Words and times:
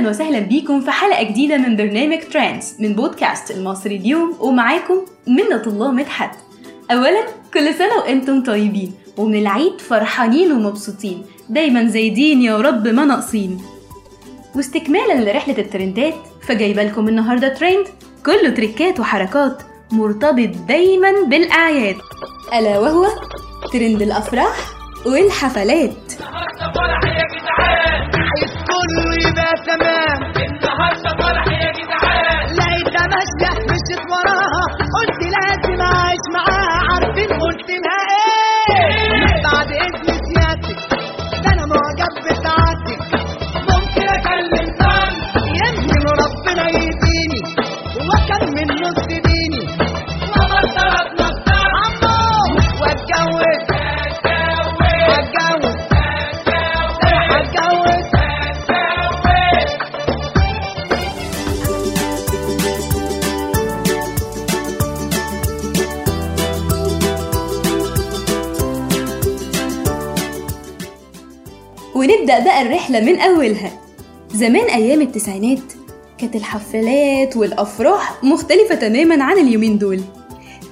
أهلا 0.00 0.10
وسهلا 0.10 0.38
بيكم 0.38 0.80
في 0.80 0.90
حلقة 0.90 1.22
جديدة 1.22 1.56
من 1.56 1.76
برنامج 1.76 2.18
Trends 2.32 2.76
من 2.78 2.92
بودكاست 2.92 3.50
المصري 3.50 3.96
اليوم 3.96 4.36
ومعاكم 4.40 4.94
منة 5.26 5.62
الله 5.66 5.92
مدحت. 5.92 6.30
اولا 6.90 7.26
كل 7.54 7.74
سنة 7.74 7.94
وأنتم 7.98 8.42
طيبين 8.42 8.94
ومن 9.16 9.38
العيد 9.38 9.80
فرحانين 9.80 10.52
ومبسوطين. 10.52 11.22
دايما 11.48 11.84
زايدين 11.84 12.42
يا 12.42 12.56
رب 12.56 12.88
ما 12.88 13.04
ناقصين. 13.04 13.60
واستكمالا 14.56 15.30
لرحلة 15.30 15.58
الترندات 15.58 16.14
فجايبه 16.48 16.82
لكم 16.82 17.08
النهارده 17.08 17.48
ترند. 17.48 17.86
كله 18.26 18.50
تريكات 18.50 19.00
وحركات 19.00 19.62
مرتبط 19.92 20.56
دايما 20.68 21.12
بالأعياد. 21.28 21.96
ألا 22.54 22.78
وهو 22.78 23.06
ترند 23.72 24.02
الأفراح 24.02 24.56
والحفلات. 25.06 26.12
تمام 29.66 30.18
النهارده 30.46 31.10
فرح 31.22 31.46
يا 31.62 31.70
جدعان 31.78 32.46
لقيتها 32.58 33.04
ماشية 33.14 33.52
مشيت 33.70 34.02
وراها 34.12 34.64
قلت 34.96 35.20
لازم 35.34 35.80
أعيش 35.82 36.24
معاها 36.34 36.78
عارفين 36.90 37.28
قلت 37.44 37.70
لها 37.84 38.09
ونبدأ 72.00 72.38
بقى 72.38 72.62
الرحلة 72.62 73.00
من 73.00 73.20
أولها. 73.20 73.70
زمان 74.34 74.64
أيام 74.64 75.00
التسعينات 75.00 75.58
كانت 76.18 76.36
الحفلات 76.36 77.36
والأفراح 77.36 78.24
مختلفة 78.24 78.74
تماما 78.74 79.24
عن 79.24 79.38
اليومين 79.38 79.78
دول. 79.78 80.00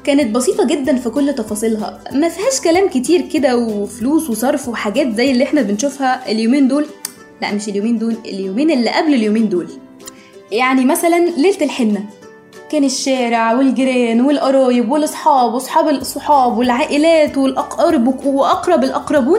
كانت 0.04 0.34
بسيطة 0.36 0.66
جدا 0.66 0.96
في 0.96 1.10
كل 1.10 1.34
تفاصيلها. 1.34 2.00
ما 2.12 2.28
فيهاش 2.28 2.60
كلام 2.60 2.88
كتير 2.88 3.20
كده 3.20 3.56
وفلوس 3.56 4.30
وصرف 4.30 4.68
وحاجات 4.68 5.14
زي 5.16 5.30
اللي 5.30 5.44
إحنا 5.44 5.62
بنشوفها 5.62 6.30
اليومين 6.30 6.68
دول. 6.68 6.86
لا 7.42 7.54
مش 7.54 7.68
اليومين 7.68 7.98
دول 7.98 8.16
اليومين 8.24 8.70
اللي 8.70 8.90
قبل 8.90 9.14
اليومين 9.14 9.48
دول. 9.48 9.68
يعني 10.52 10.84
مثلا 10.84 11.16
ليلة 11.36 11.62
الحنة. 11.64 12.04
كان 12.70 12.84
الشارع 12.84 13.52
والجيران 13.52 14.20
والقرايب 14.20 14.90
والأصحاب 14.90 15.54
وأصحاب 15.54 15.88
الصحاب 15.88 16.58
والعائلات 16.58 17.38
والأقارب 17.38 18.24
وأقرب 18.26 18.84
الأقربون 18.84 19.38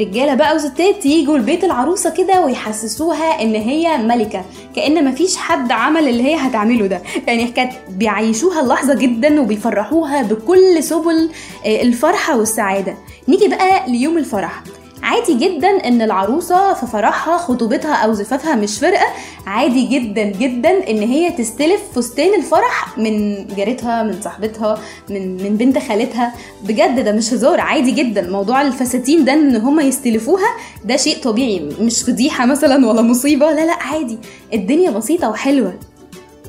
رجالة 0.00 0.34
بقى 0.34 0.56
وستات 0.56 1.06
يجوا 1.06 1.38
لبيت 1.38 1.64
العروسة 1.64 2.10
كده 2.10 2.40
ويحسسوها 2.40 3.42
إن 3.42 3.54
هي 3.54 3.98
ملكة. 3.98 4.44
كأن 4.76 5.04
مفيش 5.04 5.36
حد 5.36 5.72
عمل 5.72 6.08
اللي 6.08 6.22
هي 6.22 6.34
هتعمله 6.34 6.86
ده. 6.86 7.02
يعني 7.26 7.46
كانت 7.46 7.72
بيعيشوها 7.88 8.60
اللحظه 8.60 8.94
جدا 8.94 9.40
وبيفرحوها 9.40 10.22
بكل 10.22 10.82
سبل 10.82 11.30
آه، 11.66 11.82
الفرحة 11.82 12.38
والسعادة. 12.38 12.94
نيجي 13.28 13.48
بقى 13.48 13.90
ليوم 13.90 14.18
الفرح. 14.18 14.62
عادي 15.02 15.34
جدا 15.34 15.68
إن 15.68 16.02
العروسة 16.02 16.74
في 16.74 16.86
فرحها 16.86 17.38
خطوبتها 17.38 17.94
أو 17.94 18.12
زفافها 18.12 18.54
مش 18.54 18.78
فارقة. 18.78 19.06
عادي 19.46 19.86
جدا 19.86 20.22
جدا 20.24 20.90
إن 20.90 20.98
هي 20.98 21.30
تستلف 21.30 21.80
فستان 21.94 22.34
الفرح 22.34 22.98
من 22.98 23.46
جارتها 23.56 24.02
من 24.02 24.20
صاحبتها 24.22 24.78
من 25.10 25.42
من 25.42 25.56
بنت 25.56 25.78
خالتها. 25.78 26.34
بجد 26.64 27.04
ده 27.04 27.12
مش 27.12 27.32
هزار 27.32 27.60
عادي 27.60 27.90
جدا. 27.90 28.30
موضوع 28.30 28.62
الفساتين 28.62 29.24
ده 29.24 29.32
إن 29.32 29.56
هم 29.56 29.80
يستلفوها 29.80 30.48
ده 30.84 30.96
شيء 30.96 31.16
طبيعي 31.22 31.68
مش 31.80 32.02
فضيحة 32.02 32.46
مثلا 32.46 32.86
ولا 32.86 33.02
مصيبة. 33.02 33.52
لا 33.52 33.66
لا 33.66 33.72
عادي. 33.82 34.18
الدنيا 34.54 34.90
بسيطة 34.90 35.28
وحلوة. 35.30 35.74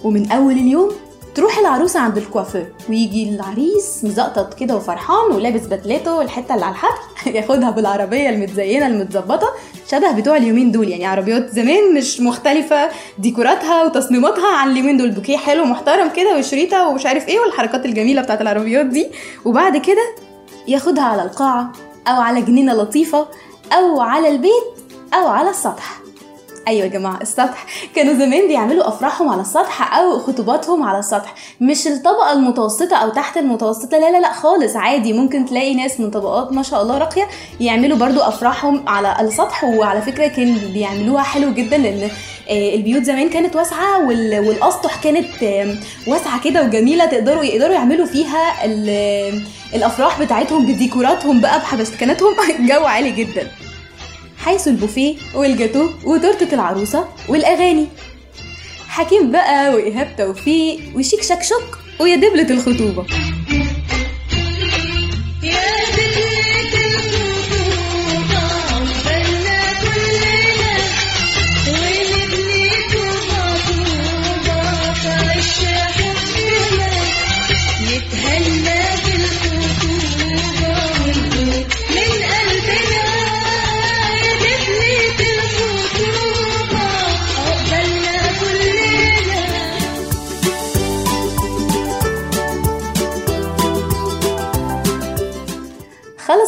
ومن 0.03 0.31
أول 0.31 0.53
اليوم 0.53 0.91
تروح 1.35 1.57
العروسة 1.57 1.99
عند 1.99 2.17
الكوافير 2.17 2.73
ويجي 2.89 3.29
العريس 3.29 4.03
مزقطط 4.03 4.53
كده 4.53 4.75
وفرحان 4.75 5.31
ولابس 5.31 5.61
بدلته 5.61 6.15
والحتة 6.15 6.53
اللي 6.55 6.65
على 6.65 6.75
الحبل 6.75 7.01
ياخدها 7.35 7.71
بالعربية 7.71 8.29
المتزينة 8.29 8.87
المتظبطة 8.87 9.47
شبه 9.91 10.11
بتوع 10.11 10.37
اليومين 10.37 10.71
دول 10.71 10.89
يعني 10.89 11.05
عربيات 11.05 11.49
زمان 11.49 11.93
مش 11.93 12.21
مختلفة 12.21 12.89
ديكوراتها 13.17 13.83
وتصميماتها 13.83 14.55
عن 14.57 14.71
اليومين 14.71 14.97
دول 14.97 15.11
بوكيه 15.11 15.37
حلو 15.37 15.65
محترم 15.65 16.09
كده 16.09 16.37
وشريطة 16.37 16.87
ومش 16.87 17.05
عارف 17.05 17.27
إيه 17.27 17.39
والحركات 17.39 17.85
الجميلة 17.85 18.21
بتاعت 18.21 18.41
العربيات 18.41 18.85
دي. 18.85 19.07
وبعد 19.45 19.77
كده 19.77 20.15
ياخدها 20.67 21.03
على 21.03 21.23
القاعة 21.23 21.71
أو 22.07 22.21
على 22.21 22.41
جنينة 22.41 22.73
لطيفة 22.73 23.27
أو 23.71 23.99
على 23.99 24.27
البيت 24.27 24.63
أو 25.13 25.27
على 25.27 25.49
السطح. 25.49 26.00
أيوه 26.67 26.83
يا 26.83 26.87
جماعة 26.89 27.19
السطح. 27.21 27.65
كانوا 27.95 28.13
زمان 28.13 28.47
بيعملوا 28.47 28.87
أفراحهم 28.87 29.29
على 29.29 29.41
السطح 29.41 29.97
أو 29.97 30.19
خطوباتهم 30.19 30.83
على 30.83 30.99
السطح. 30.99 31.33
مش 31.61 31.87
الطبقة 31.87 32.31
المتوسطة 32.33 32.95
أو 32.95 33.09
تحت 33.09 33.37
المتوسطة 33.37 33.97
لا 33.97 34.11
لا 34.11 34.19
لا 34.19 34.33
خالص 34.33 34.75
عادي. 34.75 35.13
ممكن 35.13 35.45
تلاقي 35.45 35.73
ناس 35.75 35.99
من 35.99 36.11
طبقات 36.11 36.51
ما 36.53 36.63
شاء 36.63 36.81
الله 36.81 36.97
راقية 36.97 37.27
يعملوا 37.59 37.97
برضو 37.97 38.19
أفراحهم 38.21 38.89
على 38.89 39.17
السطح. 39.21 39.63
وعلى 39.63 40.01
فكرة 40.01 40.27
كان 40.27 40.53
بيعملوها 40.73 41.23
حلو 41.23 41.49
جدا 41.53 41.77
لأن 41.77 42.09
آه، 42.49 42.75
البيوت 42.75 43.03
زمان 43.03 43.29
كانت 43.29 43.55
واسعة 43.55 44.07
وال- 44.07 44.47
والأسطح 44.47 45.03
كانت 45.03 45.27
واسعة 46.07 46.41
كده 46.43 46.63
وجميلة. 46.63 47.05
تقدروا 47.05 47.43
يقدروا 47.43 47.73
يعملوا 47.73 48.05
فيها 48.05 48.65
ال- 48.65 49.43
الأفراح 49.75 50.21
بتاعتهم 50.21 50.65
بديكوراتهم 50.65 51.41
بقى 51.41 51.59
بحبشتكناتهم. 51.59 52.33
جو 52.69 52.85
عالي 52.85 53.11
جدا. 53.11 53.47
حيث 54.45 54.67
البوفيه 54.67 55.15
والجاتو 55.35 55.89
وتورتة 56.03 56.53
العروسة 56.53 57.07
والأغاني. 57.29 57.87
حكيم 58.87 59.31
بقى 59.31 59.73
وإيهاب 59.73 60.15
توفيق 60.17 60.79
وشيك 60.95 61.21
شكشك 61.23 61.67
ويا 61.99 62.15
دبلة 62.15 62.49
الخطوبة. 62.51 63.05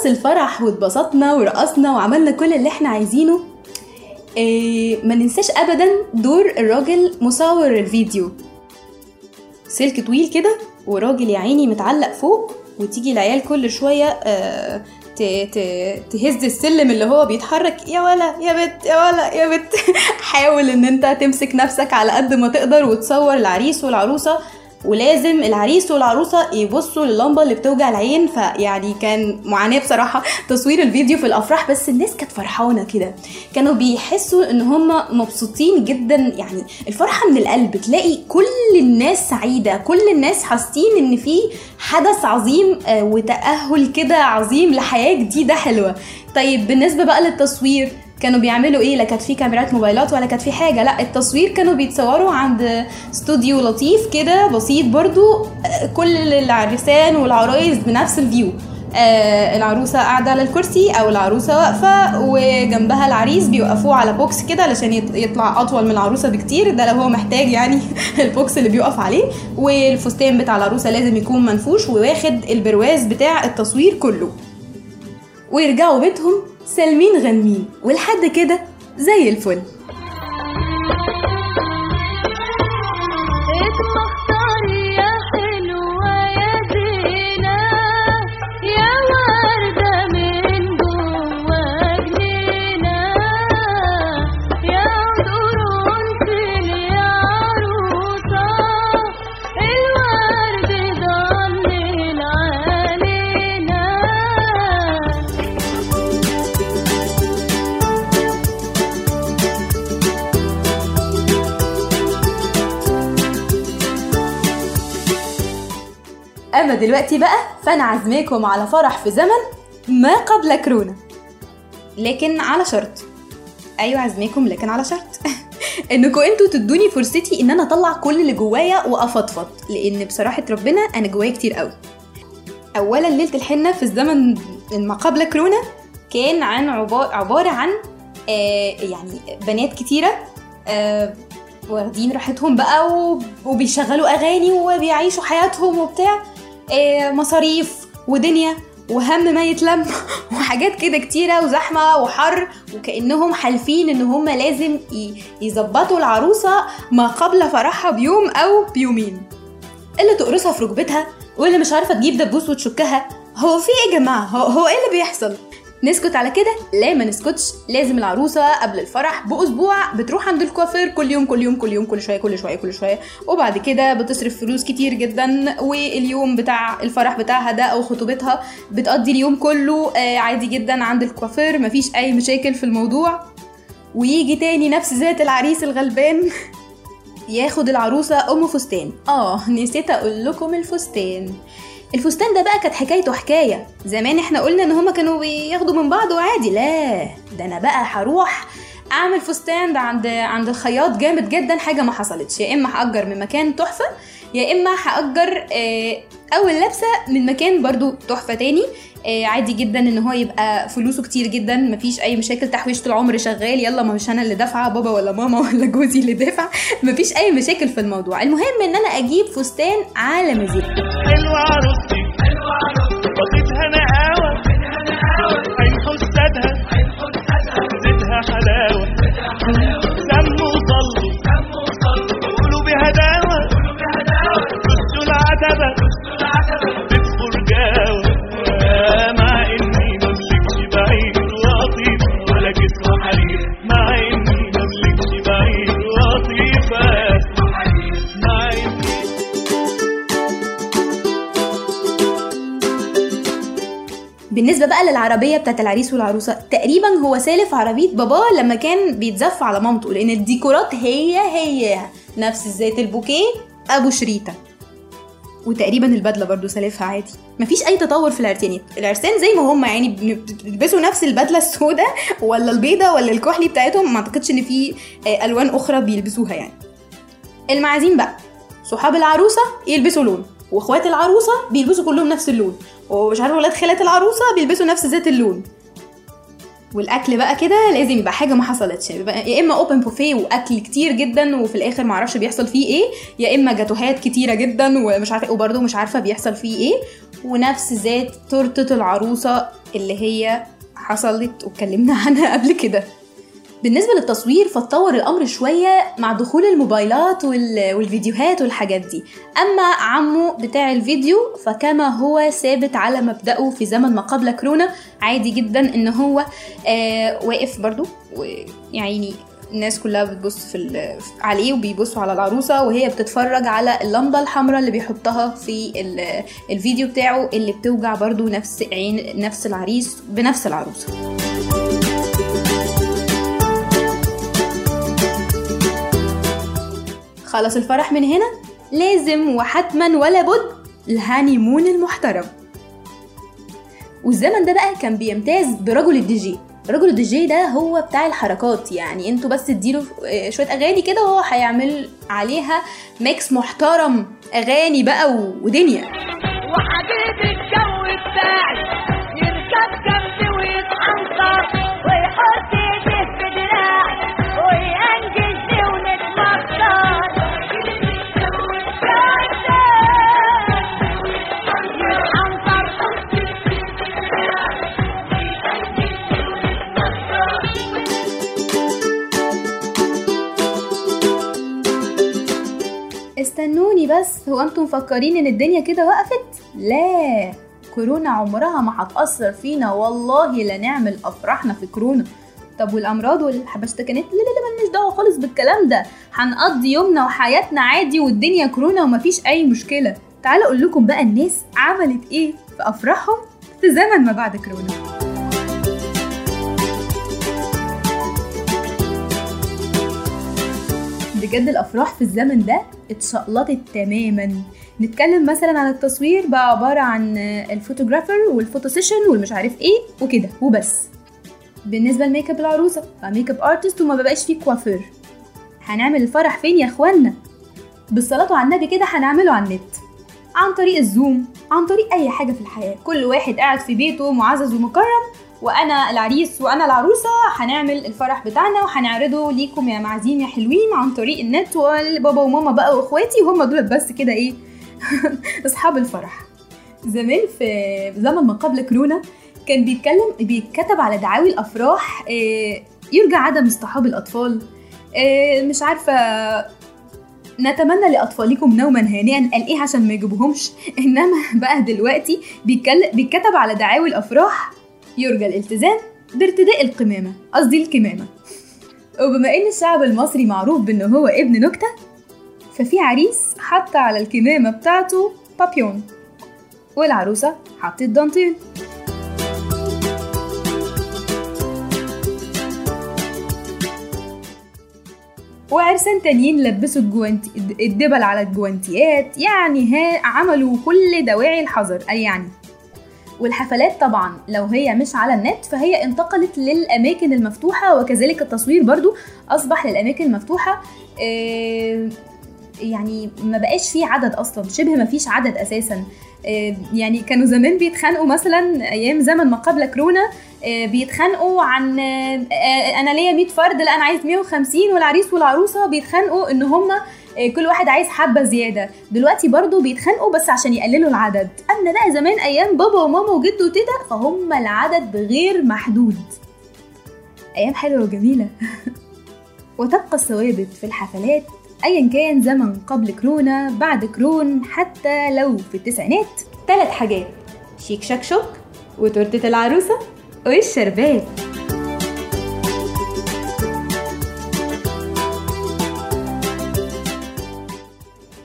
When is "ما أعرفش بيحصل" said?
291.83-292.47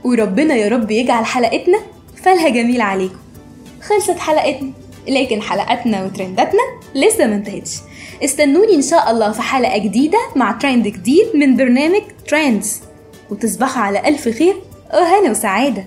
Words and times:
وربنا 0.05 0.55
يا 0.55 0.69
رب 0.69 0.91
يجعل 0.91 1.25
حلقتنا 1.25 1.79
فالها 2.23 2.49
جميل 2.49 2.81
عليكم. 2.81 3.19
خلصت 3.83 4.19
حلقتنا 4.19 4.71
لكن 5.09 5.43
حلقاتنا 5.43 6.05
وترنداتنا 6.05 6.63
لسه 6.95 7.27
ما 7.27 7.35
انتهتش. 7.35 7.77
استنوني 8.25 8.75
إن 8.75 8.83
شاء 8.83 9.11
الله 9.11 9.33
في 9.33 9.43
حلقة 9.43 9.79
جديدة 9.79 10.19
مع 10.37 10.53
ترند 10.53 10.89
جديد 10.89 11.27
من 11.35 11.57
برنامج 11.57 12.03
ترندز. 12.29 12.81
وتصبحوا 13.31 13.83
على 13.83 14.09
ألف 14.09 14.29
خير 14.29 14.57
وهنا 14.95 15.31
وسعادة. 15.31 15.85